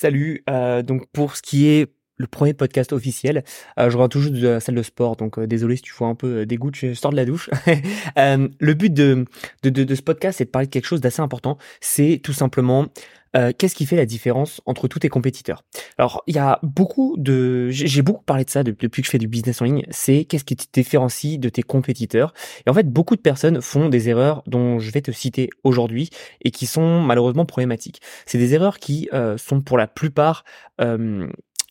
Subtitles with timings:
[0.00, 3.44] Salut, euh, donc pour ce qui est le premier podcast officiel,
[3.78, 6.08] euh, je reviens toujours de la salle de sport, donc euh, désolé si tu vois
[6.08, 7.48] un peu des gouttes, je sors de la douche.
[8.18, 9.26] Euh, le but de,
[9.62, 12.32] de, de, de ce podcast, c'est de parler de quelque chose d'assez important, c'est tout
[12.32, 12.86] simplement
[13.36, 15.62] euh, qu'est-ce qui fait la différence entre tous tes compétiteurs?
[15.98, 17.68] Alors, il y a beaucoup de...
[17.70, 20.44] J'ai beaucoup parlé de ça depuis que je fais du business en ligne, c'est qu'est-ce
[20.44, 22.32] qui te différencie de tes compétiteurs?
[22.66, 26.10] Et en fait, beaucoup de personnes font des erreurs dont je vais te citer aujourd'hui
[26.42, 28.00] et qui sont malheureusement problématiques.
[28.26, 30.44] C'est des erreurs qui sont pour la plupart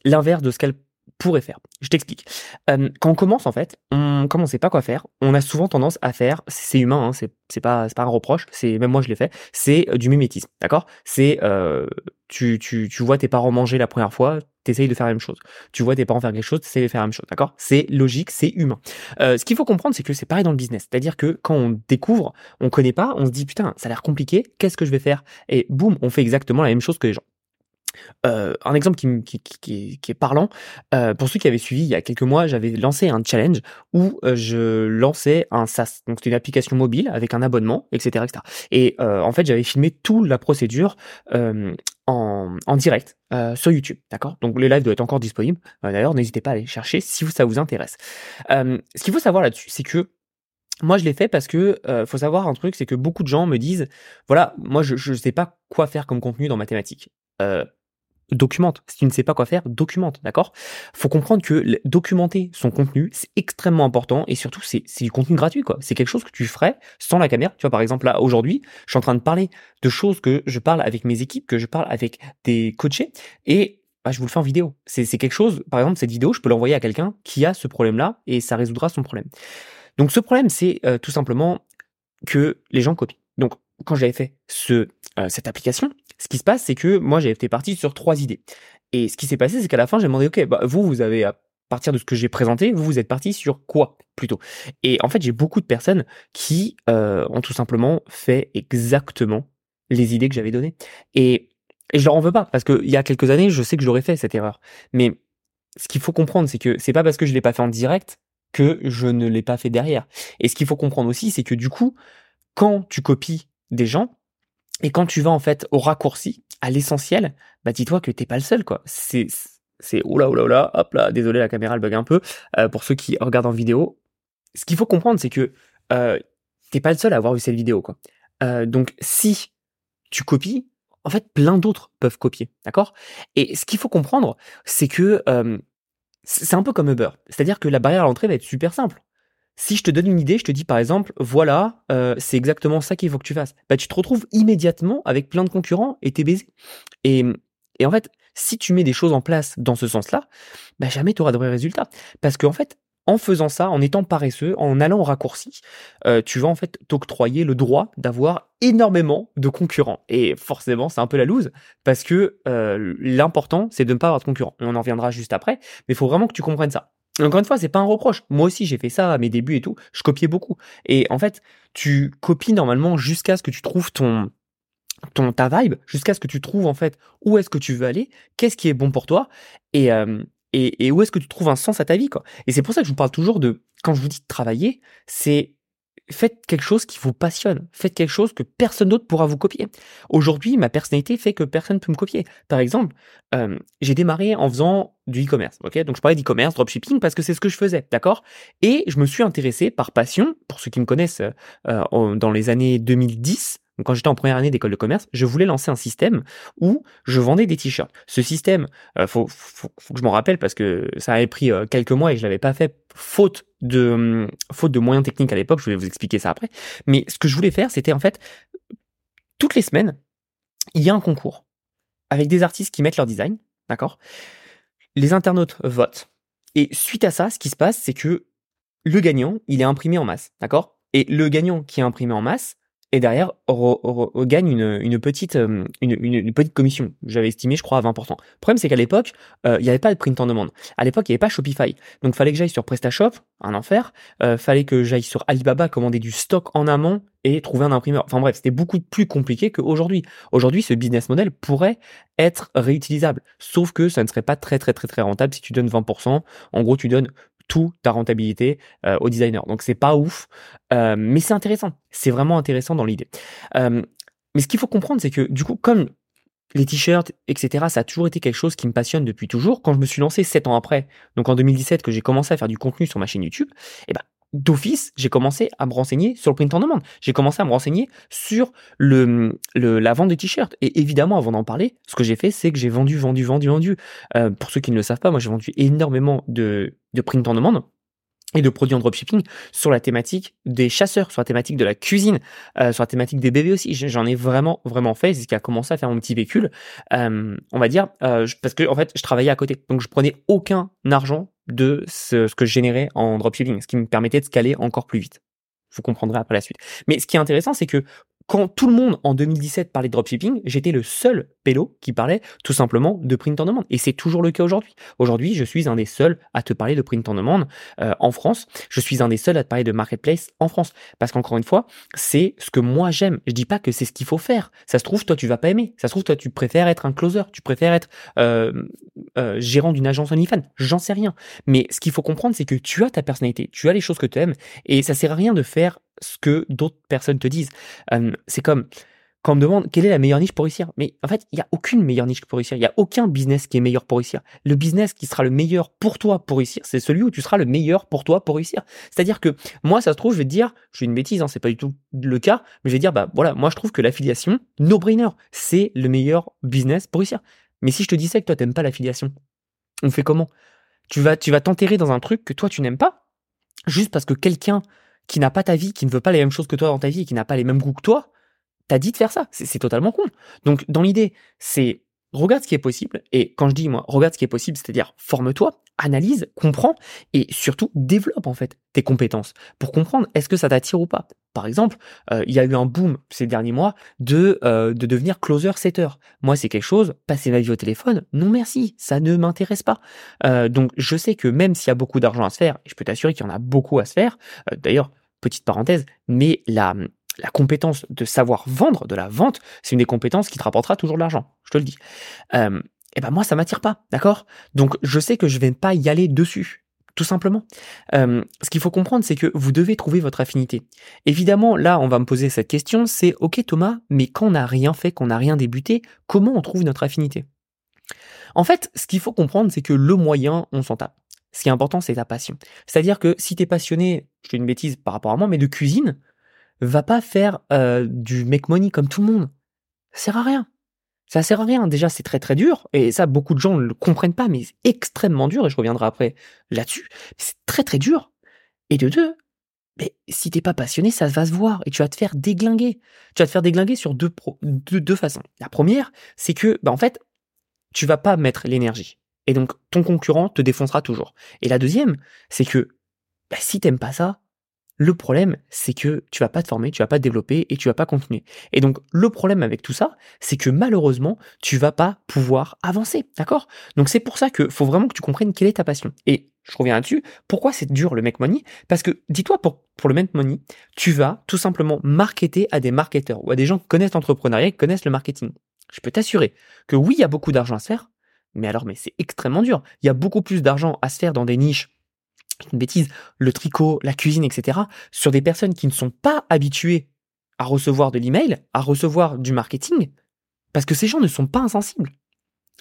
[0.06, 0.76] l'inverse de ce qu'elles
[1.18, 1.60] pourraient faire.
[1.82, 2.26] Je t'explique.
[2.70, 5.08] Euh, quand on commence, en fait, on commence sait pas quoi faire.
[5.22, 8.78] On a souvent tendance à faire, c'est humain, hein, c'est pas pas un reproche, c'est
[8.80, 10.86] même moi je l'ai fait, c'est euh, du mimétisme, d'accord?
[11.06, 11.88] C'est euh,
[12.28, 15.20] tu, tu tu vois tes parents manger la première fois, t'essayes de faire la même
[15.20, 15.38] chose.
[15.72, 17.54] Tu vois tes parents faire quelque chose, t'essayes de faire la même chose, d'accord?
[17.58, 18.80] C'est logique, c'est humain.
[19.20, 21.56] Euh, ce qu'il faut comprendre, c'est que c'est pareil dans le business, c'est-à-dire que quand
[21.56, 24.86] on découvre, on connaît pas, on se dit putain, ça a l'air compliqué, qu'est-ce que
[24.86, 25.24] je vais faire?
[25.50, 27.24] Et boum, on fait exactement la même chose que les gens.
[28.26, 30.50] Euh, un exemple qui, est, parlant,
[30.94, 33.60] euh, pour ceux qui avaient suivi il y a quelques mois, j'avais lancé un challenge
[33.94, 38.26] où euh, je lançais un SaaS, donc c'était une application mobile avec un abonnement, etc.,
[38.26, 38.44] etc.
[38.72, 40.96] Et en fait, j'avais filmé toute la procédure
[41.34, 43.18] en, en direct
[43.56, 44.38] sur YouTube, d'accord?
[44.42, 45.60] Donc le live doit être encore disponible.
[45.84, 47.98] D'ailleurs, n'hésitez pas à aller chercher si ça vous intéresse.
[48.50, 50.12] Ce qu'il faut savoir là-dessus, c'est que
[50.84, 53.46] moi, je l'ai fait parce que faut savoir un truc, c'est que beaucoup de gens
[53.46, 53.88] me disent,
[54.28, 57.10] voilà, moi, je je sais pas quoi faire comme contenu dans mathématiques.
[57.42, 57.66] Euh,
[58.32, 58.84] documente.
[58.88, 60.54] Si tu ne sais pas quoi faire, documente, d'accord?
[60.94, 65.62] Faut comprendre que documenter son contenu, c'est extrêmement important et surtout, c'est du contenu gratuit,
[65.62, 65.78] quoi.
[65.82, 67.54] C'est quelque chose que tu ferais sans la caméra.
[67.58, 69.50] Tu vois, par exemple, là, aujourd'hui, je suis en train de parler
[69.82, 73.12] de choses que je parle avec mes équipes, que je parle avec des coachés
[73.46, 74.76] et bah, je vous le fais en vidéo.
[74.86, 77.54] C'est c'est quelque chose, par exemple, cette vidéo, je peux l'envoyer à quelqu'un qui a
[77.54, 79.28] ce problème-là et ça résoudra son problème.
[79.98, 81.66] Donc, ce problème, c'est euh, tout simplement
[82.26, 83.18] que les gens copient.
[83.38, 83.54] Donc,
[83.86, 84.88] quand j'avais fait ce,
[85.18, 88.22] euh, cette application, ce qui se passe, c'est que moi, j'avais été parti sur trois
[88.22, 88.42] idées.
[88.94, 91.02] Et ce qui s'est passé, c'est qu'à la fin, j'ai demandé, OK, bah, vous, vous
[91.02, 91.40] avez, à
[91.70, 94.40] partir de ce que j'ai présenté, vous, vous êtes parti sur quoi, plutôt?
[94.84, 99.50] Et en fait, j'ai beaucoup de personnes qui euh, ont tout simplement fait exactement
[99.90, 100.76] les idées que j'avais données.
[101.14, 101.50] Et,
[101.94, 103.84] et je leur en veux pas, parce qu'il y a quelques années, je sais que
[103.84, 104.60] j'aurais fait cette erreur.
[104.94, 105.20] Mais
[105.78, 107.68] ce qu'il faut comprendre, c'est que c'est pas parce que je l'ai pas fait en
[107.68, 108.20] direct
[108.52, 110.08] que je ne l'ai pas fait derrière.
[110.40, 111.96] Et ce qu'il faut comprendre aussi, c'est que du coup,
[112.56, 114.17] quand tu copies des gens
[114.82, 118.36] et quand tu vas en fait au raccourci, à l'essentiel, bah dis-toi que t'es pas
[118.36, 118.82] le seul quoi.
[118.86, 119.28] C'est
[119.80, 122.22] c'est oula oula oula, hop là, désolé la caméra elle bug un peu.
[122.58, 124.00] Euh, pour ceux qui regardent en vidéo,
[124.56, 125.54] ce qu'il faut comprendre c'est que
[125.94, 126.20] euh,
[126.72, 127.98] t'es pas le seul à avoir vu cette vidéo quoi.
[128.44, 129.52] Euh, donc si
[130.12, 130.68] tu copies,
[131.04, 132.94] en fait plein d'autres peuvent copier, d'accord?
[133.36, 135.58] Et ce qu'il faut comprendre, c'est que euh,
[136.24, 139.02] c'est un peu comme Uber, c'est-à-dire que la barrière à l'entrée va être super simple.
[139.60, 142.80] Si je te donne une idée, je te dis par exemple, voilà, euh, c'est exactement
[142.80, 143.56] ça qu'il faut que tu fasses.
[143.70, 146.48] Bah, tu te retrouves immédiatement avec plein de concurrents et t'es baisé.
[147.04, 147.26] Et,
[147.80, 150.30] et en fait, si tu mets des choses en place dans ce sens-là,
[150.80, 151.90] bah, jamais tu auras de vrais résultats.
[152.22, 155.62] Parce qu'en fait, en faisant ça, en étant paresseux, en allant au raccourci,
[156.06, 160.04] euh, tu vas en fait t'octroyer le droit d'avoir énormément de concurrents.
[160.10, 161.52] Et forcément, c'est un peu la loose,
[161.84, 164.56] parce que euh, l'important, c'est de ne pas avoir de concurrents.
[164.60, 165.58] On en reviendra juste après,
[165.88, 166.92] mais il faut vraiment que tu comprennes ça.
[167.20, 168.24] Encore une fois, c'est pas un reproche.
[168.30, 169.76] Moi aussi, j'ai fait ça à mes débuts et tout.
[169.92, 170.58] Je copiais beaucoup.
[170.86, 171.42] Et en fait,
[171.74, 174.32] tu copies normalement jusqu'à ce que tu trouves ton,
[175.14, 177.86] ton ta vibe, jusqu'à ce que tu trouves en fait où est-ce que tu veux
[177.86, 179.30] aller, qu'est-ce qui est bon pour toi,
[179.74, 180.24] et, euh,
[180.54, 182.24] et, où est-ce que tu trouves un sens à ta vie, quoi.
[182.48, 184.26] Et c'est pour ça que je vous parle toujours de, quand je vous dis de
[184.28, 185.54] travailler, c'est
[186.10, 189.68] faites quelque chose qui vous passionne, faites quelque chose que personne d'autre pourra vous copier.
[190.10, 192.26] Aujourd'hui, ma personnalité fait que personne ne peut me copier.
[192.48, 192.96] Par exemple,
[193.36, 195.78] euh, j'ai démarré en faisant du e-commerce, ok?
[195.84, 198.24] Donc je parlais d'e-commerce, dropshipping parce que c'est ce que je faisais, d'accord?
[198.62, 202.32] Et je me suis intéressé par passion, pour ceux qui me connaissent, euh, en- dans
[202.32, 203.60] les années 2010.
[203.86, 206.24] Quand j'étais en première année d'école de commerce, je voulais lancer un système
[206.60, 207.92] où je vendais des t-shirts.
[208.08, 208.68] Ce système,
[208.98, 211.92] euh, faut, faut, faut que je m'en rappelle parce que ça avait pris euh, quelques
[211.92, 215.60] mois et je l'avais pas fait faute de hum, faute de moyens techniques à l'époque.
[215.60, 216.50] Je vais vous expliquer ça après.
[216.88, 218.20] Mais ce que je voulais faire, c'était en fait
[219.40, 219.98] toutes les semaines,
[220.74, 221.46] il y a un concours
[222.10, 223.38] avec des artistes qui mettent leur design,
[223.70, 224.00] d'accord?
[224.96, 226.10] Les internautes votent
[226.58, 228.26] et suite à ça, ce qui se passe, c'est que
[228.84, 230.80] le gagnant, il est imprimé en masse, d'accord?
[230.94, 232.56] Et le gagnant qui est imprimé en masse,
[232.94, 236.94] et derrière, re- re- re- gagne une, petite, euh, une petite commission.
[237.06, 238.12] J'avais estimé, je crois, à 20%.
[238.12, 239.12] Le problème, c'est qu'à l'époque,
[239.46, 240.52] euh, il n'y avait pas de print en demande.
[240.78, 241.76] À l'époque, il n'y avait pas Shopify.
[242.02, 243.12] Donc, fallait que j'aille sur PrestaShop,
[243.42, 243.92] un enfer.
[244.24, 248.06] Euh, fallait que j'aille sur Alibaba, commander du stock en amont et trouver un imprimeur.
[248.06, 250.04] Enfin bref, c'était beaucoup plus compliqué qu'aujourd'hui.
[250.32, 251.80] Aujourd'hui, ce business model pourrait
[252.18, 253.22] être réutilisable.
[253.38, 256.22] Sauf que ça ne serait pas très, très, très, très rentable si tu donnes 20%.
[256.54, 257.10] En gros, tu donnes
[257.48, 259.46] tout ta rentabilité euh, au designer.
[259.46, 260.28] Donc c'est pas ouf,
[260.74, 261.72] euh, mais c'est intéressant.
[261.92, 263.08] C'est vraiment intéressant dans l'idée.
[263.56, 263.82] Euh,
[264.36, 265.90] mais ce qu'il faut comprendre, c'est que du coup, comme
[266.56, 269.62] les t-shirts, etc., ça a toujours été quelque chose qui me passionne depuis toujours.
[269.62, 272.38] Quand je me suis lancé sept ans après, donc en 2017, que j'ai commencé à
[272.38, 273.50] faire du contenu sur ma chaîne YouTube,
[273.88, 274.02] eh ben,
[274.38, 276.82] d'office, j'ai commencé à me renseigner sur le print en demande.
[277.02, 280.56] J'ai commencé à me renseigner sur la vente des t-shirts.
[280.62, 283.48] Et évidemment, avant d'en parler, ce que j'ai fait, c'est que j'ai vendu, vendu, vendu,
[283.48, 283.78] vendu.
[284.16, 287.28] Euh, pour ceux qui ne le savent pas, moi j'ai vendu énormément de, de print
[287.28, 287.64] en demande
[288.36, 289.24] et de produits en dropshipping
[289.54, 292.20] sur la thématique des chasseurs, sur la thématique de la cuisine,
[292.60, 293.74] euh, sur la thématique des bébés aussi.
[293.74, 295.14] J'en ai vraiment, vraiment fait.
[295.14, 296.52] C'est ce qui a commencé à faire mon petit véhicule.
[296.94, 299.64] Euh, on va dire, parce que en fait, je travaillais à côté.
[299.70, 303.86] Donc, je prenais aucun argent de ce, que je générais en dropshipping, ce qui me
[303.86, 305.22] permettait de scaler encore plus vite.
[305.76, 306.58] Vous comprendrez après la suite.
[306.88, 307.84] Mais ce qui est intéressant, c'est que
[308.28, 312.22] quand tout le monde en 2017 parlait de dropshipping, j'étais le seul pélo qui parlait
[312.44, 313.64] tout simplement de print en demande.
[313.70, 314.76] Et c'est toujours le cas aujourd'hui.
[315.00, 317.48] Aujourd'hui, je suis un des seuls à te parler de print en demande
[317.80, 318.48] euh, en France.
[318.70, 320.74] Je suis un des seuls à te parler de marketplace en France.
[321.00, 323.20] Parce qu'encore une fois, c'est ce que moi j'aime.
[323.28, 324.52] Je dis pas que c'est ce qu'il faut faire.
[324.66, 325.74] Ça se trouve, toi, tu vas pas aimer.
[325.78, 327.24] Ça se trouve, toi, tu préfères être un closer.
[327.32, 327.88] Tu préfères être
[328.20, 328.52] euh,
[329.18, 330.44] euh, gérant d'une agence OnlyFans.
[330.58, 331.16] J'en sais rien.
[331.46, 333.50] Mais ce qu'il faut comprendre, c'est que tu as ta personnalité.
[333.54, 334.34] Tu as les choses que tu aimes.
[334.66, 337.50] Et ça sert à rien de faire ce que d'autres personnes te disent.
[338.28, 338.68] c'est comme
[339.28, 340.72] quand on me demande quelle est la meilleure niche pour réussir?
[340.78, 342.56] Mais en fait, il n'y a aucune meilleure niche pour réussir.
[342.56, 344.22] Il n'y a aucun business qui est meilleur pour réussir.
[344.46, 347.36] Le business qui sera le meilleur pour toi pour réussir, c'est celui où tu seras
[347.36, 348.62] le meilleur pour toi pour réussir.
[348.90, 351.28] C'est-à-dire que moi, ça se trouve, je vais te dire, je fais une bêtise, hein,
[351.28, 353.74] c'est pas du tout le cas, mais je vais dire, bah voilà, moi je trouve
[353.74, 357.20] que l'affiliation, no-brainer, c'est le meilleur business pour réussir.
[357.62, 359.12] Mais si je te disais que toi t'aimes pas l'affiliation,
[359.84, 360.30] on fait comment?
[360.90, 363.06] Tu vas, tu vas t'enterrer dans un truc que toi tu n'aimes pas,
[363.66, 364.62] juste parce que quelqu'un
[365.08, 366.80] qui n'a pas ta vie, qui ne veut pas les mêmes choses que toi dans
[366.80, 368.12] ta vie qui n'a pas les mêmes goûts que toi,
[368.68, 369.28] t'as dit de faire ça.
[369.32, 370.04] C'est totalement con.
[370.44, 371.84] Donc, dans l'idée, c'est
[372.14, 373.04] regarde ce qui est possible.
[373.12, 376.76] Et quand je dis, moi, regarde ce qui est possible, c'est-à-dire forme-toi, analyse, comprends
[377.14, 381.08] et surtout développe en fait tes compétences pour comprendre est-ce que ça t'attire ou pas.
[381.34, 381.78] Par exemple,
[382.12, 385.52] euh, il y a eu un boom ces derniers mois de, euh, de devenir closer
[385.56, 385.88] setter.
[386.24, 389.80] Moi, c'est quelque chose, passer ma vie au téléphone, non merci, ça ne m'intéresse pas.
[390.26, 392.70] Euh, donc, je sais que même s'il y a beaucoup d'argent à se faire, et
[392.70, 394.18] je peux t'assurer qu'il y en a beaucoup à se faire,
[394.58, 394.92] d'ailleurs,
[395.22, 396.74] petite parenthèse, mais la,
[397.20, 400.76] la compétence de savoir vendre, de la vente, c'est une des compétences qui te rapportera
[400.76, 401.78] toujours de l'argent, je te le dis.
[402.98, 404.26] Et ben moi, ça m'attire pas, d'accord?
[404.56, 406.66] Donc je sais que je vais pas y aller dessus,
[406.96, 407.44] tout simplement.
[407.94, 410.64] Euh, ce qu'il faut comprendre, c'est que vous devez trouver votre affinité.
[411.06, 414.48] Évidemment, là, on va me poser cette question, c'est ok Thomas, mais quand on n'a
[414.48, 417.26] rien fait, qu'on n'a rien débuté, comment on trouve notre affinité?
[418.34, 420.98] En fait, ce qu'il faut comprendre, c'est que le moyen, on s'en tape.
[421.32, 422.36] Ce qui est important, c'est ta passion.
[422.66, 425.38] C'est-à-dire que si tu es passionné, je fais une bêtise par rapport à moi, mais
[425.38, 426.00] de cuisine,
[426.62, 429.30] va pas faire euh, du make money comme tout le monde.
[429.92, 430.48] Ça sert à rien.
[431.08, 431.68] Ça sert à rien.
[431.68, 432.68] Déjà, c'est très très dur.
[432.74, 435.46] Et ça, beaucoup de gens ne le comprennent pas, mais c'est extrêmement dur.
[435.46, 436.16] Et je reviendrai après
[436.52, 436.88] là-dessus.
[437.18, 438.12] C'est très très dur.
[438.70, 439.16] Et de deux,
[439.80, 441.62] mais si t'es pas passionné, ça va se voir.
[441.66, 442.80] Et tu vas te faire déglinguer.
[443.16, 444.12] Tu vas te faire déglinguer sur deux,
[444.96, 445.22] façons.
[445.40, 447.00] La première, c'est que, bah, en fait,
[447.74, 448.98] tu vas pas mettre l'énergie.
[449.28, 451.14] Et donc, ton concurrent te défoncera toujours.
[451.42, 451.98] Et la deuxième,
[452.30, 452.70] c'est que,
[453.30, 454.20] bah, si t'aimes pas ça,
[454.78, 457.58] le problème, c'est que tu vas pas te former, tu vas pas te développer et
[457.58, 458.24] tu vas pas continuer.
[458.54, 463.06] Et donc, le problème avec tout ça, c'est que malheureusement, tu vas pas pouvoir avancer.
[463.18, 463.48] D'accord?
[463.76, 465.92] Donc, c'est pour ça que faut vraiment que tu comprennes quelle est ta passion.
[466.06, 467.04] Et je reviens là-dessus.
[467.28, 468.44] Pourquoi c'est dur le make money?
[468.68, 470.40] Parce que, dis-toi, pour, pour le make money,
[470.76, 474.52] tu vas tout simplement marketer à des marketeurs ou à des gens qui connaissent l'entrepreneuriat,
[474.52, 475.32] qui connaissent le marketing.
[475.74, 476.34] Je peux t'assurer
[476.68, 477.90] que oui, il y a beaucoup d'argent à se faire,
[478.36, 479.64] mais alors, mais c'est extrêmement dur.
[479.82, 481.70] Il y a beaucoup plus d'argent à se faire dans des niches
[482.52, 484.60] une bêtise, le tricot, la cuisine, etc.,
[484.92, 486.88] sur des personnes qui ne sont pas habituées
[487.38, 489.92] à recevoir de l'email, à recevoir du marketing,
[490.54, 491.92] parce que ces gens ne sont pas insensibles,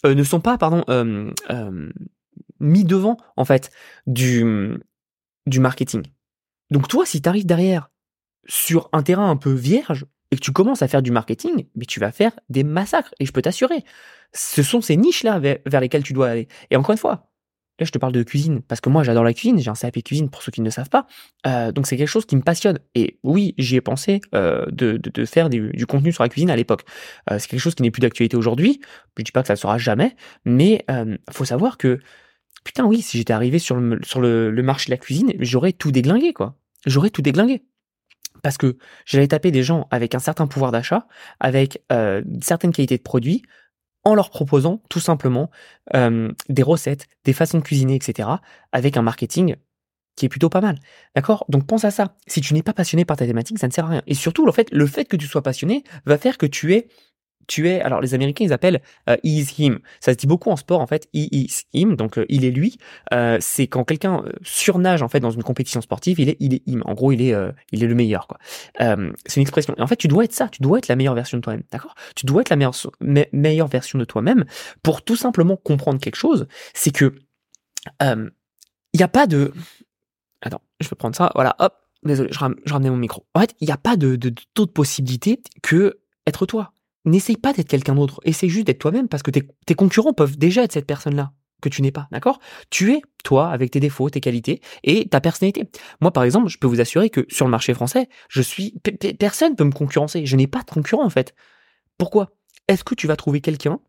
[0.04, 1.90] euh, ne sont pas, pardon, euh, euh,
[2.60, 3.70] mis devant, en fait,
[4.06, 4.44] du,
[5.46, 6.02] du marketing.
[6.70, 7.90] Donc toi, si tu arrives derrière
[8.46, 11.84] sur un terrain un peu vierge et que tu commences à faire du marketing, mais
[11.84, 13.84] tu vas faire des massacres, et je peux t'assurer,
[14.32, 16.48] ce sont ces niches-là vers lesquelles tu dois aller.
[16.70, 17.30] Et encore une fois,
[17.78, 19.58] Là, je te parle de cuisine parce que moi, j'adore la cuisine.
[19.58, 21.06] J'ai un CAP cuisine pour ceux qui ne le savent pas.
[21.46, 22.78] Euh, donc, c'est quelque chose qui me passionne.
[22.94, 26.56] Et oui, j'y ai pensé euh, de, de, faire du, contenu sur la cuisine à
[26.56, 26.84] l'époque.
[27.30, 28.80] Euh, c'est quelque chose qui n'est plus d'actualité aujourd'hui.
[29.18, 32.00] Je dis pas que ça ne sera jamais, mais euh, faut savoir que
[32.64, 35.72] putain, oui, si j'étais arrivé sur le sur le, le marché de la cuisine, j'aurais
[35.72, 36.56] tout déglingué, quoi.
[36.86, 37.62] J'aurais tout déglingué
[38.42, 41.06] parce que j'allais taper des gens avec un certain pouvoir d'achat,
[41.40, 43.42] avec euh, certaines qualités de produits,
[44.06, 45.50] en leur proposant tout simplement
[45.96, 48.28] euh, des recettes, des façons de cuisiner, etc.,
[48.70, 49.56] avec un marketing
[50.14, 50.78] qui est plutôt pas mal.
[51.16, 51.44] D'accord?
[51.48, 52.14] Donc pense à ça.
[52.28, 54.02] Si tu n'es pas passionné par ta thématique, ça ne sert à rien.
[54.06, 56.86] Et surtout, le fait, le fait que tu sois passionné va faire que tu aies
[57.46, 59.78] tu es, alors les Américains ils appellent euh, is him.
[60.00, 62.50] Ça se dit beaucoup en sport en fait, he is him, donc euh, il est
[62.50, 62.78] lui.
[63.12, 66.54] Euh, c'est quand quelqu'un euh, surnage en fait dans une compétition sportive, il est il
[66.54, 66.82] est him.
[66.84, 67.34] En gros, il est
[67.72, 68.38] il est le meilleur quoi.
[68.78, 69.74] c'est une expression.
[69.76, 71.62] Et en fait, tu dois être ça, tu dois être la meilleure version de toi-même,
[71.70, 71.94] d'accord?
[72.14, 72.74] Tu dois être la meilleure
[73.32, 74.44] meilleure version de toi-même
[74.82, 76.46] pour tout simplement comprendre quelque chose.
[76.74, 77.14] C'est que
[78.00, 79.52] il n'y a pas de
[80.42, 81.30] Attends, je vais prendre ça.
[81.34, 81.74] Voilà, hop.
[82.02, 83.26] Désolé, je, ramenais mon micro.
[83.34, 86.72] En fait, il n'y a pas de, de, de possibilité que être toi
[87.06, 88.20] n'essaye pas d'être quelqu'un d'autre.
[88.24, 91.32] Essaye juste d'être toi-même parce que tes, concurrents peuvent déjà être cette personne-là
[91.62, 92.38] que tu n'es pas, d'accord?
[92.68, 95.70] Tu es toi avec tes défauts, tes qualités et ta personnalité.
[96.00, 98.74] Moi, par exemple, je peux vous assurer que sur le marché français, je suis
[99.18, 100.26] personne peut me concurrencer.
[100.26, 101.34] Je n'ai pas de concurrent en fait.
[101.96, 102.30] Pourquoi?
[102.68, 103.80] Est-ce que tu vas trouver quelqu'un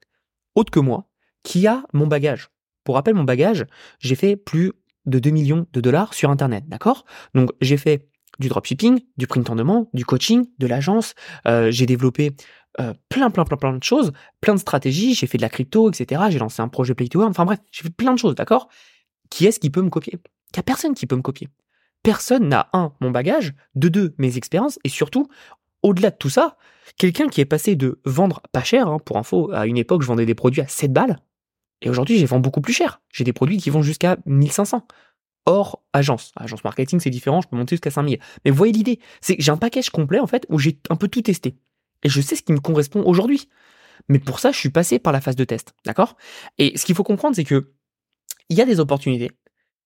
[0.56, 1.10] autre que moi
[1.44, 2.50] qui a mon bagage?
[2.84, 3.66] Pour rappel, mon bagage,
[4.00, 4.72] j'ai fait plus
[5.06, 7.04] de 2 millions de dollars sur Internet, d'accord?
[7.34, 8.08] Donc j'ai fait
[8.40, 11.16] du dropshipping, du print demande, du coaching, de l'agence.
[11.48, 12.36] Euh, j'ai développé
[12.80, 15.14] euh, plein, plein, plein, plein de choses, plein de stratégies.
[15.16, 16.22] J'ai fait de la crypto, etc.
[16.30, 17.32] J'ai lancé un projet Play to Earn.
[17.32, 18.70] Enfin bref, j'ai fait plein de choses, d'accord?
[19.30, 20.14] Qui est-ce qui peut me copier?
[20.14, 21.50] Il n'y a personne qui peut me copier.
[22.04, 25.28] Personne n'a, un, mon bagage, de deux, mes expériences, et surtout,
[25.84, 26.58] au-delà de tout ça,
[26.98, 30.08] quelqu'un qui est passé de vendre pas cher, hein, pour info, à une époque, je
[30.08, 31.18] vendais des produits à 7 balles,
[31.82, 33.02] et aujourd'hui, je les vends beaucoup plus cher.
[33.12, 34.86] J'ai des produits qui vont jusqu'à 1500
[35.46, 36.32] hors agence.
[36.36, 38.20] Agence marketing, c'est différent, je peux monter jusqu'à 5000.
[38.44, 40.96] Mais vous voyez l'idée, c'est que j'ai un package complet en fait où j'ai un
[40.96, 41.56] peu tout testé.
[42.04, 43.50] Et je sais ce qui me correspond aujourd'hui.
[44.10, 46.16] Mais pour ça, je suis passé par la phase de test, d'accord?
[46.58, 47.74] Et ce qu'il faut comprendre, c'est que
[48.50, 49.32] il y a des opportunités,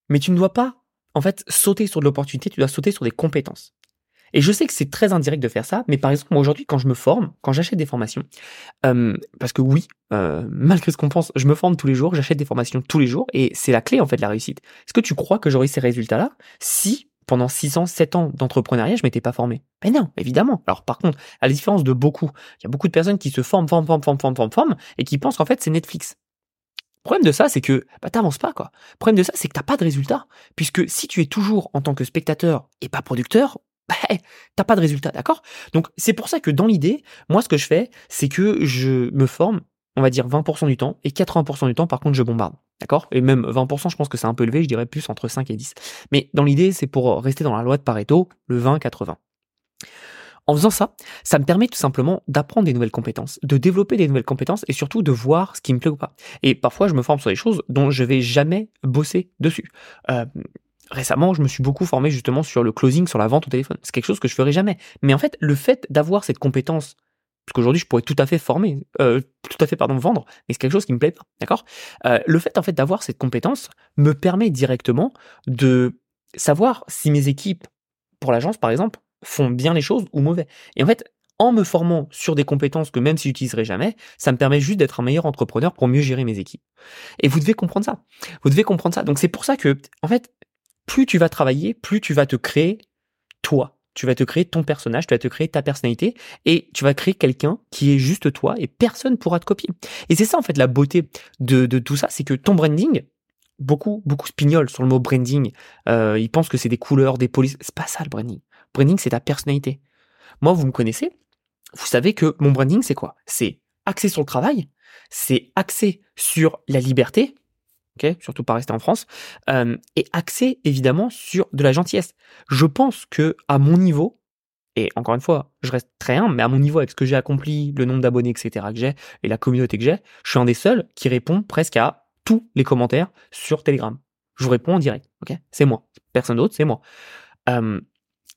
[0.10, 0.76] mais tu ne dois pas
[1.16, 3.74] en fait sauter sur de l'opportunité, tu dois sauter sur des compétences.
[4.34, 6.66] Et je sais que c'est très indirect de faire ça, mais par exemple, moi aujourd'hui,
[6.66, 8.24] quand je me forme, quand j'achète des formations,
[8.86, 12.16] euh, parce que oui, euh, malgré ce qu'on pense, je me forme tous les jours,
[12.16, 14.60] j'achète des formations tous les jours, et c'est la clé en fait de la réussite.
[14.60, 18.98] Est-ce que tu crois que j'aurais ces résultats-là si pendant 6 ans, 7 ans d'entrepreneuriat,
[18.98, 20.62] je m'étais pas formé Ben non, évidemment.
[20.68, 23.30] Alors par contre, à la différence de beaucoup, il y a beaucoup de personnes qui
[23.30, 26.16] se forment, forment, forment, forment, forment, forment, forment et qui pensent qu'en fait c'est Netflix.
[26.82, 28.72] Le problème de ça, c'est que bah, t'avances pas, quoi.
[28.92, 30.28] Le problème de ça, c'est que t'as pas de résultat.
[30.58, 33.96] Puisque si tu es toujours en tant que spectateur et pas producteur, bah,
[34.58, 35.42] t'as pas de résultat, d'accord?
[35.72, 39.10] Donc c'est pour ça que dans l'idée, moi ce que je fais, c'est que je
[39.12, 39.62] me forme,
[39.96, 42.56] on va dire 20% du temps, et 80% du temps, par contre, je bombarde.
[42.82, 43.08] D'accord?
[43.12, 45.50] Et même 20%, je pense que c'est un peu élevé, je dirais plus entre 5
[45.52, 45.74] et 10.
[46.12, 49.16] Mais dans l'idée, c'est pour rester dans la loi de Pareto, le 20-80.
[50.48, 54.08] En faisant ça, ça me permet tout simplement d'apprendre des nouvelles compétences, de développer des
[54.08, 56.16] nouvelles compétences et surtout de voir ce qui me plaît ou pas.
[56.42, 59.70] Et parfois, je me forme sur des choses dont je vais jamais bosser dessus.
[60.10, 60.26] Euh,
[60.90, 63.78] récemment, je me suis beaucoup formé justement sur le closing, sur la vente au téléphone.
[63.84, 64.78] C'est quelque chose que je ferai jamais.
[65.02, 66.98] Mais en fait, le fait d'avoir cette compétence,
[67.46, 70.54] parce qu'aujourd'hui, je pourrais tout à fait former, euh, tout à fait pardon vendre, mais
[70.54, 71.66] c'est quelque chose qui me plaît pas, d'accord?
[72.06, 75.14] Euh, Le fait en fait d'avoir cette compétence me permet directement
[75.48, 76.00] de
[76.36, 77.68] savoir si mes équipes
[78.20, 80.48] pour l'agence, par exemple, font bien les choses ou mauvais.
[80.76, 81.04] Et en fait,
[81.40, 84.78] en me formant sur des compétences que même si j'utiliserai jamais, ça me permet juste
[84.78, 86.62] d'être un meilleur entrepreneur pour mieux gérer mes équipes.
[87.20, 88.04] Et vous devez comprendre ça.
[88.44, 89.04] Vous devez comprendre ça.
[89.04, 90.32] Donc c'est pour ça que, en fait,
[90.86, 92.78] plus tu vas travailler, plus tu vas te créer
[93.42, 93.80] toi.
[93.94, 96.94] Tu vas te créer ton personnage, tu vas te créer ta personnalité et tu vas
[96.94, 99.70] créer quelqu'un qui est juste toi et personne pourra te copier.
[100.10, 103.04] Et c'est ça en fait la beauté de, tout ça, c'est que ton branding,
[103.60, 105.52] beaucoup beaucoup spignolent sur le mot branding.
[105.90, 107.58] Euh, ils pensent que c'est des couleurs, des polices.
[107.60, 108.40] C'est pas ça le branding.
[108.74, 109.82] Branding c'est ta personnalité.
[110.42, 111.12] Moi vous me connaissez,
[111.74, 113.16] vous savez que mon branding c'est quoi?
[113.26, 114.70] C'est axé sur le travail,
[115.10, 117.36] c'est axé sur la liberté,
[118.20, 119.08] surtout pas rester en France,
[119.50, 122.14] euh, et axé évidemment sur de la gentillesse.
[122.50, 124.20] Je pense que à mon niveau,
[124.76, 127.06] et encore une fois, je reste très humble, mais à mon niveau, avec ce que
[127.06, 130.40] j'ai accompli, le nombre d'abonnés, etc., que j'ai, et la communauté que j'ai, je suis
[130.40, 133.98] un des seuls qui répond presque à tous les commentaires sur Telegram.
[134.38, 135.10] Je vous réponds en direct,
[135.52, 135.88] C'est moi.
[136.14, 136.82] Personne d'autre, c'est moi.
[137.50, 137.82] Euh,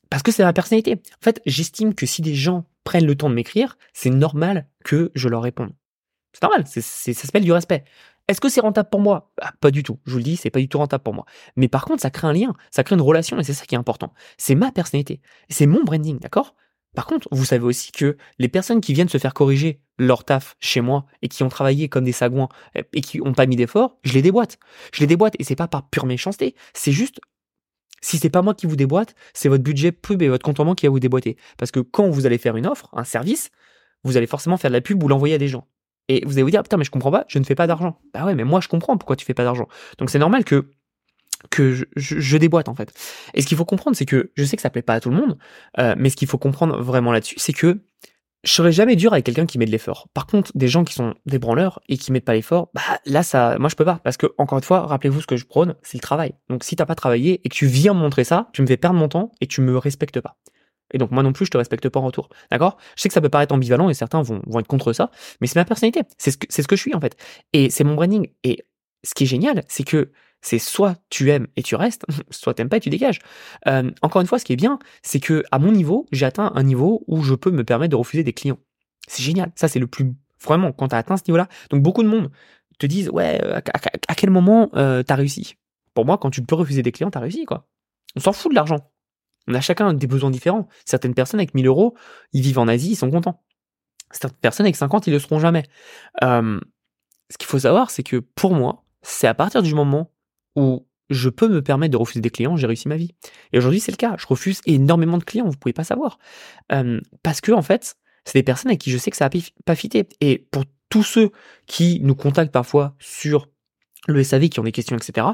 [0.09, 0.93] parce que c'est ma personnalité.
[0.93, 5.11] En fait, j'estime que si des gens prennent le temps de m'écrire, c'est normal que
[5.15, 5.71] je leur réponde.
[6.33, 7.85] C'est normal, c'est, ça s'appelle du respect.
[8.27, 9.31] Est-ce que c'est rentable pour moi?
[9.37, 9.99] Bah, Pas du tout.
[10.05, 11.25] Je vous le dis, c'est pas du tout rentable pour moi.
[11.55, 13.75] Mais par contre, ça crée un lien, ça crée une relation et c'est ça qui
[13.75, 14.13] est important.
[14.37, 16.55] C'est ma personnalité, c'est mon branding, d'accord?
[16.95, 20.55] Par contre, vous savez aussi que les personnes qui viennent se faire corriger leur taf
[20.59, 22.47] chez moi et qui ont travaillé comme des sagouins
[22.93, 24.57] et qui n'ont pas mis d'effort, je les déboîte.
[24.93, 27.19] Je les déboîte et c'est pas par pure méchanceté, c'est juste
[28.01, 30.75] si c'est pas moi qui vous déboîte, c'est votre budget pub et votre compte en
[30.75, 31.37] qui va vous déboîter.
[31.57, 33.49] Parce que quand vous allez faire une offre, un service,
[34.03, 35.67] vous allez forcément faire de la pub ou l'envoyer à des gens.
[36.07, 37.99] Et vous allez vous dire, putain, mais je comprends pas, je ne fais pas d'argent.
[38.13, 39.67] Bah ouais, mais moi je comprends pourquoi tu fais pas d'argent.
[39.97, 40.69] Donc c'est normal que
[41.51, 42.91] que je, je, déboîte en fait.
[43.33, 45.09] Et ce qu'il faut comprendre, c'est que je sais que ça plaît pas à tout
[45.09, 45.37] le monde,
[45.79, 47.81] euh, mais ce qu'il faut comprendre vraiment là-dessus, c'est que
[48.45, 50.07] je serais jamais dur avec quelqu'un qui met de l'effort.
[50.13, 53.23] Par contre, des gens qui sont des branleurs et qui mettent pas l'effort, bah là
[53.23, 55.75] ça, moi je peux pas parce que encore une fois, rappelez-vous ce que je prône,
[55.81, 56.35] c'est le travail.
[56.49, 58.77] Donc si t'as pas travaillé et que tu viens me montrer ça, tu me fais
[58.77, 60.37] perdre mon temps et tu me respectes pas.
[60.93, 62.29] Et donc moi non plus, je te respecte pas en retour.
[62.51, 62.77] D'accord?
[62.95, 65.11] Je sais que ça peut paraître ambivalent et certains vont, vont être contre ça,
[65.41, 66.01] mais c'est ma personnalité.
[66.17, 67.17] C'est ce, que, c'est ce que je suis en fait.
[67.53, 68.27] Et c'est mon branding.
[68.43, 68.65] Et
[69.03, 70.11] ce qui est génial, c'est que
[70.41, 73.19] c'est soit tu aimes et tu restes, soit t'aimes pas et tu dégages.
[73.67, 76.51] Euh, encore une fois, ce qui est bien, c'est que à mon niveau, j'ai atteint
[76.55, 78.59] un niveau où je peux me permettre de refuser des clients.
[79.07, 79.51] C'est génial.
[79.55, 80.13] Ça, c'est le plus
[80.43, 81.47] vraiment quand tu as atteint ce niveau-là.
[81.71, 82.29] Donc beaucoup de monde
[82.77, 85.55] te disent ouais, à, quel moment euh, t'as réussi?
[85.93, 87.67] Pour moi, quand tu peux refuser des clients, t'as réussi quoi.
[88.15, 88.91] On s'en fout de l'argent.
[89.47, 90.67] On a chacun des besoins différents.
[90.85, 91.95] Certaines personnes avec 1000 euros,
[92.33, 93.43] ils vivent en Asie, ils sont contents.
[94.11, 95.63] Certaines personnes avec 50, ils le seront jamais.
[96.21, 100.11] Ce qu'il faut savoir, c'est que pour moi, c'est à partir du moment
[100.55, 103.13] où je peux me permettre de refuser des clients, j'ai réussi ma vie.
[103.53, 104.15] Et aujourd'hui, c'est le cas.
[104.17, 106.17] Je refuse énormément de clients, vous pouvez pas savoir.
[107.21, 109.75] Parce que, en fait, c'est des personnes avec qui je sais que ça n'a pas
[109.75, 110.07] fité.
[110.21, 111.29] Et pour tous ceux
[111.67, 113.47] qui nous contactent parfois sur
[114.07, 115.27] le SAV, qui ont des questions, etc.,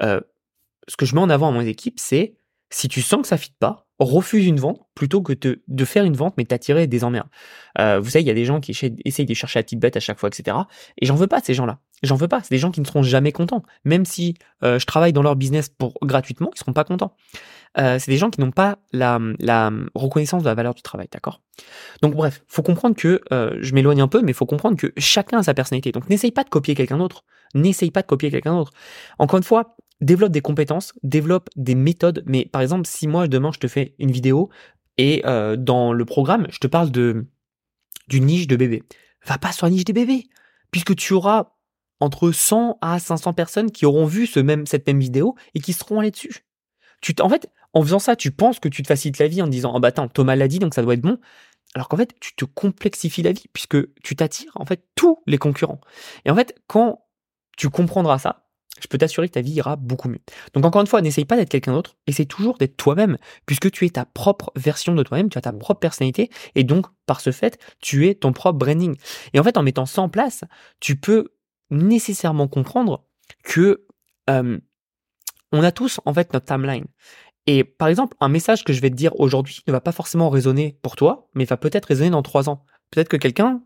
[0.00, 2.34] ce que je mets en avant à mon équipe, c'est
[2.74, 6.04] si tu sens que ça ne fit pas, refuse une vente plutôt que de, faire
[6.04, 7.28] une vente mais t'attirer des emmerdes.
[7.78, 8.72] Euh, vous savez, il y a des gens qui
[9.04, 10.56] essayent de chercher la petite bête à chaque fois, etc.
[11.00, 11.78] Et j'en veux pas ces gens-là.
[12.02, 12.40] J'en veux pas.
[12.42, 13.62] C'est des gens qui ne seront jamais contents.
[13.84, 17.14] Même si euh, je travaille dans leur business pour gratuitement, ils seront pas contents.
[17.78, 21.08] Euh, c'est des gens qui n'ont pas la, la, reconnaissance de la valeur du travail,
[21.10, 21.40] d'accord?
[22.02, 25.38] Donc bref, faut comprendre que euh, je m'éloigne un peu, mais faut comprendre que chacun
[25.38, 25.92] a sa personnalité.
[25.92, 27.24] Donc n'essaye pas de copier quelqu'un d'autre.
[27.54, 28.72] N'essaye pas de copier quelqu'un d'autre.
[29.18, 32.22] Encore une fois, développe des compétences, développe des méthodes.
[32.26, 34.50] Mais par exemple, si moi demain je te fais une vidéo
[34.98, 37.26] et euh, dans le programme je te parle de
[38.08, 38.82] d'une niche de bébé,
[39.24, 40.24] va pas sur la niche des bébés,
[40.70, 41.52] puisque tu auras
[42.00, 45.72] entre 100 à 500 personnes qui auront vu ce même, cette même vidéo et qui
[45.72, 46.44] seront allées dessus.
[47.00, 49.46] Tu en fait, en faisant ça, tu penses que tu te facilites la vie en
[49.46, 51.18] disant, oh bah attends, Thomas l'a dit, donc ça doit être bon.
[51.74, 55.38] Alors qu'en fait, tu te complexifies la vie puisque tu t'attires en fait tous les
[55.38, 55.80] concurrents.
[56.24, 57.06] Et en fait, quand
[57.56, 58.48] tu comprendras ça,
[58.82, 60.20] je peux t'assurer que ta vie ira beaucoup mieux.
[60.54, 63.86] Donc encore une fois, n'essaye pas d'être quelqu'un d'autre, essaye toujours d'être toi-même, puisque tu
[63.86, 67.30] es ta propre version de toi-même, tu as ta propre personnalité, et donc par ce
[67.30, 68.96] fait, tu es ton propre branding.
[69.32, 70.44] Et en fait, en mettant ça en place,
[70.80, 71.28] tu peux
[71.70, 73.04] nécessairement comprendre
[73.44, 73.86] que
[74.30, 74.58] euh,
[75.52, 76.86] on a tous en fait notre timeline.
[77.46, 80.30] Et par exemple, un message que je vais te dire aujourd'hui ne va pas forcément
[80.30, 82.64] résonner pour toi, mais va peut-être résonner dans trois ans.
[82.90, 83.62] Peut-être que quelqu'un,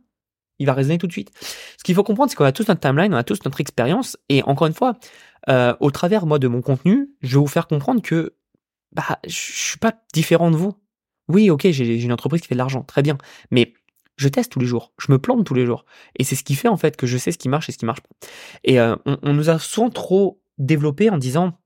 [0.58, 1.30] il va résonner tout de suite.
[1.78, 4.16] Ce qu'il faut comprendre, c'est qu'on a tous notre timeline, on a tous notre expérience,
[4.28, 4.96] et encore une fois,
[5.48, 8.34] euh, au travers moi de mon contenu, je vais vous faire comprendre que
[8.92, 10.74] bah je suis pas différent de vous.
[11.28, 13.18] Oui, ok, j'ai une entreprise qui fait de l'argent, très bien,
[13.50, 13.74] mais
[14.16, 15.84] je teste tous les jours, je me plante tous les jours.
[16.18, 17.78] Et c'est ce qui fait en fait que je sais ce qui marche et ce
[17.78, 18.28] qui marche pas.
[18.64, 21.58] Et euh, on, nous a souvent trop développé en disant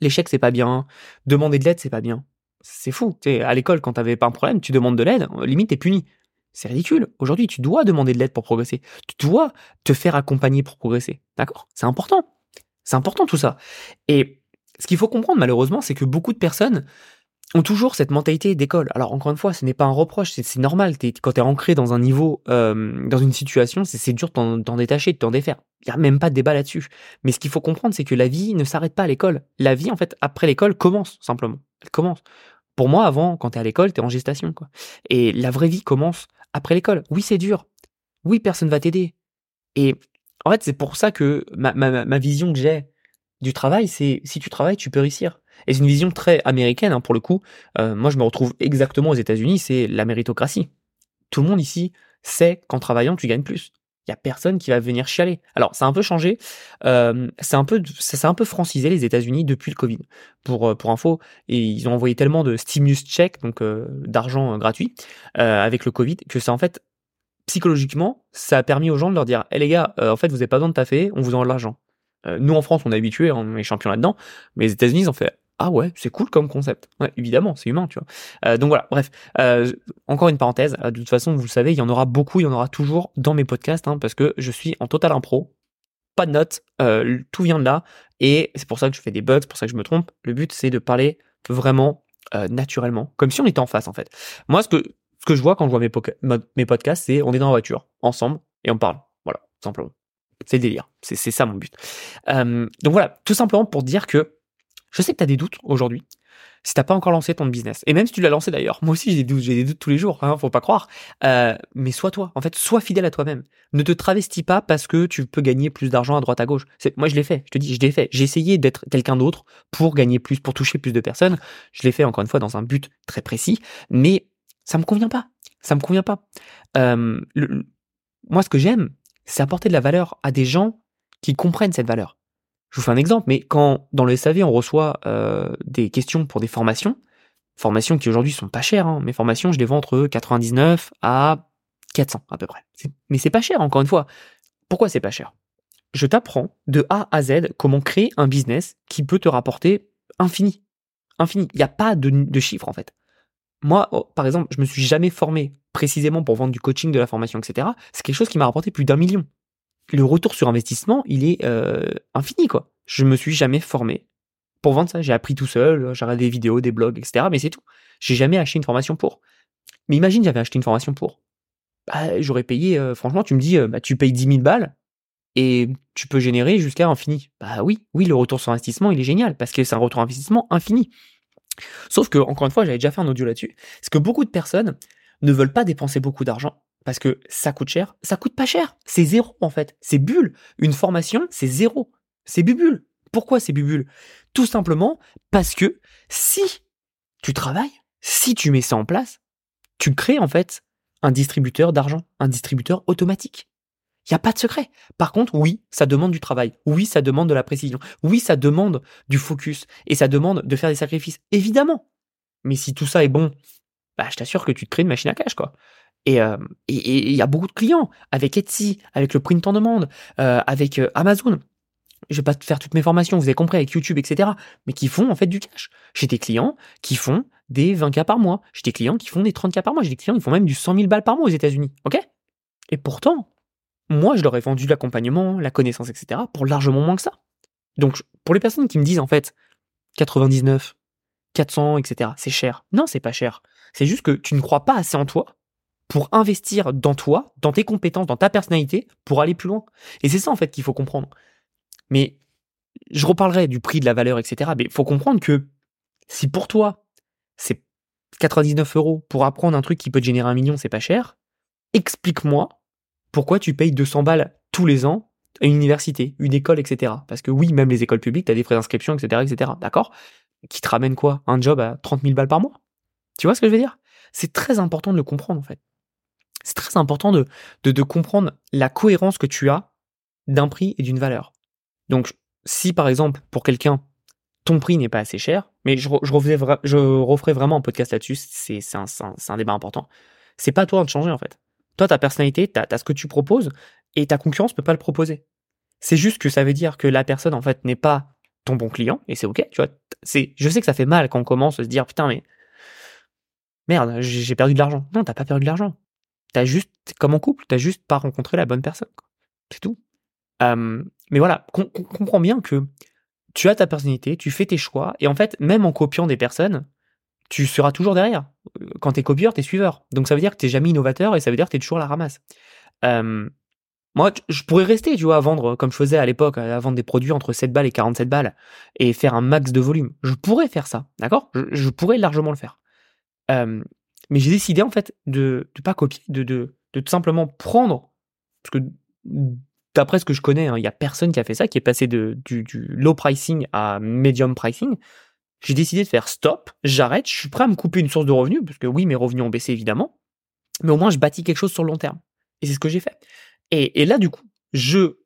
[0.00, 0.86] l'échec c'est pas bien,
[1.26, 2.24] demander de l'aide c'est pas bien.
[2.62, 3.16] C'est fou.
[3.24, 6.04] À l'école, quand t'avais pas un problème, tu demandes de l'aide, limite t'es puni.
[6.52, 7.08] C'est ridicule.
[7.18, 8.80] Aujourd'hui, tu dois demander de l'aide pour progresser.
[9.06, 9.52] Tu dois
[9.84, 11.20] te faire accompagner pour progresser.
[11.36, 11.68] D'accord?
[11.74, 12.26] C'est important.
[12.84, 13.56] C'est important tout ça.
[14.08, 14.42] Et
[14.78, 16.84] ce qu'il faut comprendre malheureusement, c'est que beaucoup de personnes
[17.54, 18.88] ont toujours cette mentalité d'école.
[18.94, 20.96] Alors encore une fois, ce n'est pas un reproche, c'est normal.
[21.20, 24.76] Quand tu es ancré dans un niveau, euh, dans une situation, c'est dur de t'en
[24.76, 25.56] détacher, de t'en défaire.
[25.82, 26.88] Il n'y a même pas de débat là-dessus.
[27.24, 29.42] Mais ce qu'il faut comprendre, c'est que la vie ne s'arrête pas à l'école.
[29.58, 31.58] La vie, en fait, après l'école, commence simplement.
[31.82, 32.22] Elle commence.
[32.76, 34.54] Pour moi, avant, quand tu es à l'école, tu es en gestation.
[35.08, 37.04] Et la vraie vie commence après l'école.
[37.10, 37.66] Oui, c'est dur.
[38.24, 39.14] Oui, personne va t'aider.
[39.76, 39.94] Et
[40.44, 42.86] en fait, c'est pour ça que ma, ma, ma vision que j'ai
[43.40, 45.40] du travail, c'est si tu travailles, tu peux réussir.
[45.66, 47.42] Et c'est une vision très américaine, hein, pour le coup.
[47.78, 50.70] Euh, moi, je me retrouve exactement aux États-Unis, c'est la méritocratie.
[51.30, 53.72] Tout le monde ici sait qu'en travaillant, tu gagnes plus.
[54.10, 55.40] A personne qui va venir chialer.
[55.54, 56.38] Alors, ça a un peu changé.
[56.84, 59.98] Euh, c'est un peu, ça s'est un peu francisé les États-Unis depuis le Covid.
[60.44, 64.94] Pour euh, pour info, et ils ont envoyé tellement de stimulus check, donc d'argent gratuit,
[65.34, 66.82] avec le Covid, que ça en fait
[67.46, 70.36] psychologiquement, ça a permis aux gens de leur dire, hé les gars, en fait, vous
[70.36, 71.76] n'avez pas besoin de taffer, on vous envoie de l'argent.
[72.38, 74.16] nous en France, on est habitués, on est champions là-dedans,
[74.56, 76.88] mais les États-Unis, ils ont fait ah ouais, c'est cool comme concept.
[77.18, 78.08] Évidemment, c'est humain, tu vois.
[78.46, 79.10] Euh, donc voilà, bref.
[79.38, 79.70] Euh,
[80.08, 80.74] encore une parenthèse.
[80.82, 82.52] Euh, de toute façon, vous le savez, il y en aura beaucoup, il y en
[82.52, 85.54] aura toujours dans mes podcasts, hein, parce que je suis en total impro.
[86.16, 86.62] Pas de notes,
[87.30, 87.84] tout vient de là,
[88.18, 89.84] et c'est pour ça que je fais des bugs, c'est pour ça que je me
[89.84, 90.10] trompe.
[90.24, 91.18] Le but, c'est de parler
[91.48, 92.04] vraiment
[92.50, 94.10] naturellement, comme si on était en face, en fait.
[94.48, 94.82] Moi, ce que
[95.20, 95.90] ce que je vois quand je vois mes,
[96.56, 98.98] mes podcasts, c'est on est dans la voiture, ensemble, et on parle.
[99.24, 99.92] Voilà, simplement.
[100.46, 100.90] C'est le délire.
[101.00, 101.72] C'est ça mon but.
[102.26, 104.39] donc voilà, tout simplement pour dire que
[104.90, 106.02] je sais que tu as des doutes aujourd'hui.
[106.62, 108.92] Si t'as pas encore lancé ton business, et même si tu l'as lancé d'ailleurs, moi
[108.92, 110.88] aussi j'ai des doutes, j'ai des doutes tous les jours, hein, faut pas croire.
[111.24, 113.44] Euh, mais sois toi, en fait, sois fidèle à toi-même.
[113.72, 116.64] Ne te travestis pas parce que tu peux gagner plus d'argent à droite à gauche.
[116.96, 118.08] Moi je l'ai fait, je te dis, je l'ai fait.
[118.12, 121.38] J'ai essayé d'être quelqu'un d'autre pour gagner plus, pour toucher plus de personnes.
[121.72, 124.26] Je l'ai fait encore une fois dans un but très précis, mais
[124.64, 125.28] ça me convient pas.
[125.62, 126.26] Ça me convient pas.
[126.76, 127.20] Euh,
[128.28, 128.90] moi ce que j'aime,
[129.24, 130.80] c'est apporter de la valeur à des gens
[131.22, 132.16] qui comprennent cette valeur.
[132.70, 136.26] Je vous fais un exemple, mais quand dans le SAV on reçoit euh, des questions
[136.26, 136.96] pour des formations,
[137.60, 138.86] Formations qui aujourd'hui sont pas chères.
[138.86, 139.00] Hein.
[139.02, 141.50] Mes formations, je les vends entre 99 à
[141.92, 142.64] 400 à peu près.
[143.10, 144.06] Mais c'est pas cher, encore une fois.
[144.70, 145.34] Pourquoi c'est pas cher?
[145.92, 150.62] Je t'apprends de A à Z comment créer un business qui peut te rapporter infini.
[151.18, 151.48] Infini.
[151.52, 152.94] Il n'y a pas de, de chiffre en fait.
[153.62, 156.98] Moi, oh, par exemple, je me suis jamais formé précisément pour vendre du coaching, de
[156.98, 157.68] la formation, etc.
[157.92, 159.26] C'est quelque chose qui m'a rapporté plus d'un million.
[159.92, 162.70] Le retour sur investissement, il est euh, infini, quoi.
[162.86, 164.06] Je me suis jamais formé
[164.62, 165.02] pour vendre ça.
[165.02, 167.26] J'ai appris tout seul, j'ai regardé des vidéos, des blogs, etc.
[167.30, 167.62] Mais c'est tout.
[167.98, 169.20] J'ai jamais acheté une formation pour.
[169.88, 171.20] Mais imagine, j'avais acheté une formation pour.
[171.86, 174.76] Bah, j'aurais payé, euh, franchement, tu me dis, euh, bah, tu payes 10 000 balles
[175.36, 177.30] et tu peux générer jusqu'à infini.
[177.40, 180.00] Bah oui, oui, le retour sur investissement, il est génial parce que c'est un retour
[180.00, 180.90] investissement infini.
[181.88, 183.56] Sauf que, encore une fois, j'avais déjà fait un audio là-dessus.
[183.82, 184.76] C'est que beaucoup de personnes
[185.22, 187.96] ne veulent pas dépenser beaucoup d'argent parce que ça coûte cher.
[188.02, 188.76] Ça coûte pas cher.
[188.84, 189.76] C'est zéro, en fait.
[189.80, 190.34] C'est bulle.
[190.58, 191.92] Une formation, c'est zéro.
[192.24, 192.84] C'est bubule.
[193.12, 193.88] Pourquoi c'est bubule?
[194.34, 194.98] Tout simplement
[195.30, 196.62] parce que si
[197.22, 199.20] tu travailles, si tu mets ça en place,
[199.78, 200.62] tu crées, en fait,
[201.02, 203.48] un distributeur d'argent, un distributeur automatique.
[204.08, 204.70] Il n'y a pas de secret.
[204.96, 206.52] Par contre, oui, ça demande du travail.
[206.66, 207.78] Oui, ça demande de la précision.
[208.02, 209.66] Oui, ça demande du focus.
[209.86, 211.20] Et ça demande de faire des sacrifices.
[211.32, 211.90] Évidemment.
[212.42, 213.30] Mais si tout ça est bon,
[213.98, 215.52] bah, je t'assure que tu te crées une machine à cash, quoi.
[216.06, 216.36] Et euh,
[216.68, 220.78] il y a beaucoup de clients avec Etsy, avec le print en demande, euh, avec
[220.78, 221.38] euh, Amazon.
[222.08, 224.30] Je vais pas faire toutes mes formations, vous avez compris, avec YouTube, etc.
[224.66, 225.70] Mais qui font en fait du cash.
[225.94, 228.40] J'ai des clients qui font des 20K par mois.
[228.52, 229.82] J'ai des clients qui font des 30K par mois.
[229.82, 231.70] J'ai des clients qui font même du 100 000 balles par mois aux États-Unis.
[231.84, 231.98] OK?
[232.70, 233.28] Et pourtant,
[233.90, 236.22] moi, je leur ai vendu l'accompagnement, la connaissance, etc.
[236.32, 237.12] pour largement moins que ça.
[237.76, 239.34] Donc, pour les personnes qui me disent, en fait,
[239.96, 240.74] 99,
[241.34, 242.64] 400, etc., c'est cher.
[242.72, 243.42] Non, c'est pas cher.
[243.72, 245.36] C'est juste que tu ne crois pas assez en toi
[245.90, 249.64] pour investir dans toi, dans tes compétences, dans ta personnalité, pour aller plus loin.
[250.02, 251.10] Et c'est ça, en fait, qu'il faut comprendre.
[251.90, 252.20] Mais
[252.92, 254.52] je reparlerai du prix, de la valeur, etc.
[254.56, 255.48] Mais il faut comprendre que
[256.06, 256.86] si pour toi,
[257.36, 257.64] c'est
[258.20, 261.18] 99 euros pour apprendre un truc qui peut te générer un million, c'est pas cher,
[261.74, 262.48] explique-moi
[263.10, 266.92] pourquoi tu payes 200 balles tous les ans à une université, une école, etc.
[267.08, 269.52] Parce que oui, même les écoles publiques, tu as des frais d'inscription, etc., etc.
[269.60, 269.90] D'accord?
[270.48, 271.24] Qui te ramènent quoi?
[271.26, 272.52] Un job à 30 000 balles par mois
[273.18, 273.78] Tu vois ce que je veux dire?
[274.12, 275.58] C'est très important de le comprendre, en fait.
[276.44, 277.26] C'est très important de,
[277.64, 279.72] de, comprendre la cohérence que tu as
[280.26, 281.32] d'un prix et d'une valeur.
[281.88, 283.82] Donc, si par exemple, pour quelqu'un,
[284.44, 286.12] ton prix n'est pas assez cher, mais je, je,
[286.64, 288.84] je referai vraiment un podcast là-dessus, c'est un,
[289.28, 289.88] un débat important.
[290.38, 291.38] C'est pas à toi de changer en fait.
[291.76, 293.50] Toi, ta personnalité, tu as, ce que tu proposes
[293.96, 295.24] et ta concurrence peut pas le proposer.
[295.80, 298.68] C'est juste que ça veut dire que la personne, en fait, n'est pas ton bon
[298.68, 299.70] client et c'est ok, tu vois.
[300.04, 302.22] Je sais que ça fait mal quand on commence à se dire putain, mais
[303.68, 304.88] merde, j'ai perdu de l'argent.
[304.94, 305.76] Non, t'as pas perdu de l'argent.
[306.32, 308.88] T'as juste, comme en couple, t'as juste pas rencontré la bonne personne.
[309.50, 309.78] C'est tout.
[310.40, 312.64] mais voilà, comprends bien que
[313.34, 316.16] tu as ta personnalité, tu fais tes choix, et en fait, même en copiant des
[316.16, 316.66] personnes,
[317.30, 318.24] tu seras toujours derrière.
[318.80, 319.84] Quand t'es copieur, t'es suiveur.
[319.92, 321.78] Donc ça veut dire que t'es jamais innovateur et ça veut dire que t'es toujours
[321.78, 322.20] à la ramasse.
[323.94, 326.76] moi, je pourrais rester, tu vois, à vendre comme je faisais à l'époque, à vendre
[326.76, 328.34] des produits entre 7 balles et 47 balles
[328.78, 329.92] et faire un max de volume.
[330.02, 331.30] Je pourrais faire ça, d'accord?
[331.52, 332.58] Je, pourrais largement le faire.
[334.10, 337.90] Mais j'ai décidé en fait de ne pas copier, de, de, de, tout simplement prendre,
[338.42, 338.70] parce que
[339.74, 341.58] d'après ce que je connais, hein, il y a personne qui a fait ça, qui
[341.58, 344.76] est passé de, du, low pricing à medium pricing
[345.42, 348.12] j'ai décidé de faire stop, j'arrête, je suis prêt à me couper une source de
[348.12, 349.98] revenus, parce que oui, mes revenus ont baissé évidemment,
[350.62, 351.98] mais au moins je bâtis quelque chose sur le long terme.
[352.42, 352.96] Et c'est ce que j'ai fait.
[353.50, 354.98] Et, là, du coup, je,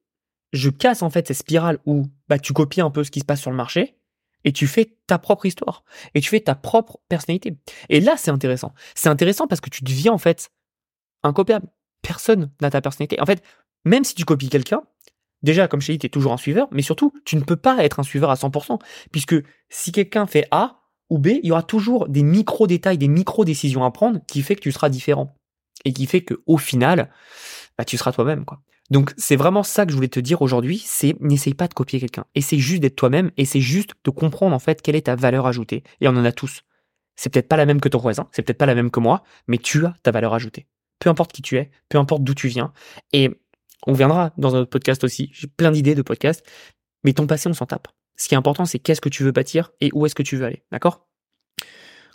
[0.53, 3.25] je casse en fait cette spirale où bah, tu copies un peu ce qui se
[3.25, 3.97] passe sur le marché
[4.45, 7.57] et tu fais ta propre histoire et tu fais ta propre personnalité.
[7.89, 8.73] Et là, c'est intéressant.
[8.95, 10.51] C'est intéressant parce que tu deviens en fait
[11.23, 11.69] incopiable.
[12.03, 13.21] Personne n'a ta personnalité.
[13.21, 13.43] En fait,
[13.85, 14.83] même si tu copies quelqu'un,
[15.43, 17.57] déjà, comme je t'ai dit, tu es toujours un suiveur, mais surtout, tu ne peux
[17.57, 18.79] pas être un suiveur à 100%,
[19.11, 19.37] puisque
[19.69, 23.91] si quelqu'un fait A ou B, il y aura toujours des micro-détails, des micro-décisions à
[23.91, 25.35] prendre qui fait que tu seras différent.
[25.85, 27.11] Et qui fait que au final,
[27.77, 28.45] bah, tu seras toi-même.
[28.45, 28.63] quoi.
[28.91, 32.01] Donc c'est vraiment ça que je voulais te dire aujourd'hui, c'est n'essaye pas de copier
[32.01, 32.25] quelqu'un.
[32.35, 35.83] Essaye juste d'être toi-même c'est juste de comprendre en fait quelle est ta valeur ajoutée.
[36.01, 36.63] Et on en a tous.
[37.17, 39.23] C'est peut-être pas la même que ton voisin, c'est peut-être pas la même que moi,
[39.47, 40.67] mais tu as ta valeur ajoutée.
[40.99, 42.73] Peu importe qui tu es, peu importe d'où tu viens.
[43.13, 43.31] Et
[43.87, 45.31] on viendra dans un autre podcast aussi.
[45.33, 46.45] J'ai plein d'idées de podcasts.
[47.05, 47.89] Mais ton passé, on s'en tape.
[48.17, 50.37] Ce qui est important, c'est qu'est-ce que tu veux bâtir et où est-ce que tu
[50.37, 50.65] veux aller.
[50.73, 51.07] D'accord?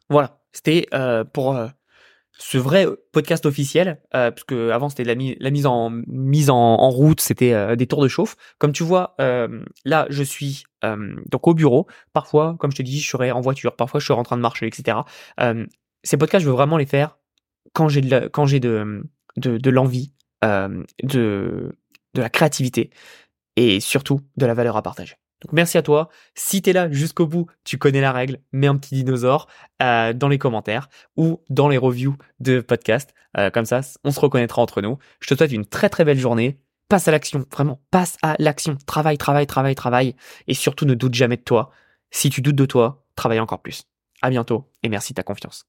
[0.10, 0.42] Voilà.
[0.52, 1.68] C'était euh, pour euh,
[2.42, 7.86] ce vrai podcast officiel, euh, parce que avant c'était la, mise en route, c'était des
[7.86, 8.36] tours de chauffe.
[8.58, 11.88] Comme tu vois, là je suis donc au bureau.
[12.14, 13.76] Parfois, comme je te dis, je serai en voiture.
[13.76, 15.00] Parfois, je serai en train de marcher, etc.
[16.04, 17.20] ces podcasts, je veux vraiment les faire
[17.74, 18.46] quand j'ai de, quand
[19.72, 21.72] l'envie, euh, de
[22.16, 22.90] la créativité
[23.56, 25.16] et surtout de la valeur à partager.
[25.42, 26.10] Donc merci à toi.
[26.36, 28.40] Si t'es là jusqu'au bout, tu connais la règle.
[28.52, 29.48] Mets un petit dinosaure
[29.82, 33.14] euh, dans les commentaires ou dans les reviews de podcast.
[33.38, 34.98] Euh, comme ça, on se reconnaîtra entre nous.
[35.22, 36.60] Je te souhaite une très très belle journée.
[36.90, 38.76] Passe à l'action, vraiment, passe à l'action.
[38.86, 40.16] Travaille, travaille, travaille, travaille.
[40.48, 41.72] Et surtout, ne doute jamais de toi.
[42.12, 43.84] Si tu doutes de toi, travaille encore plus.
[44.22, 45.68] À bientôt et merci de ta confiance.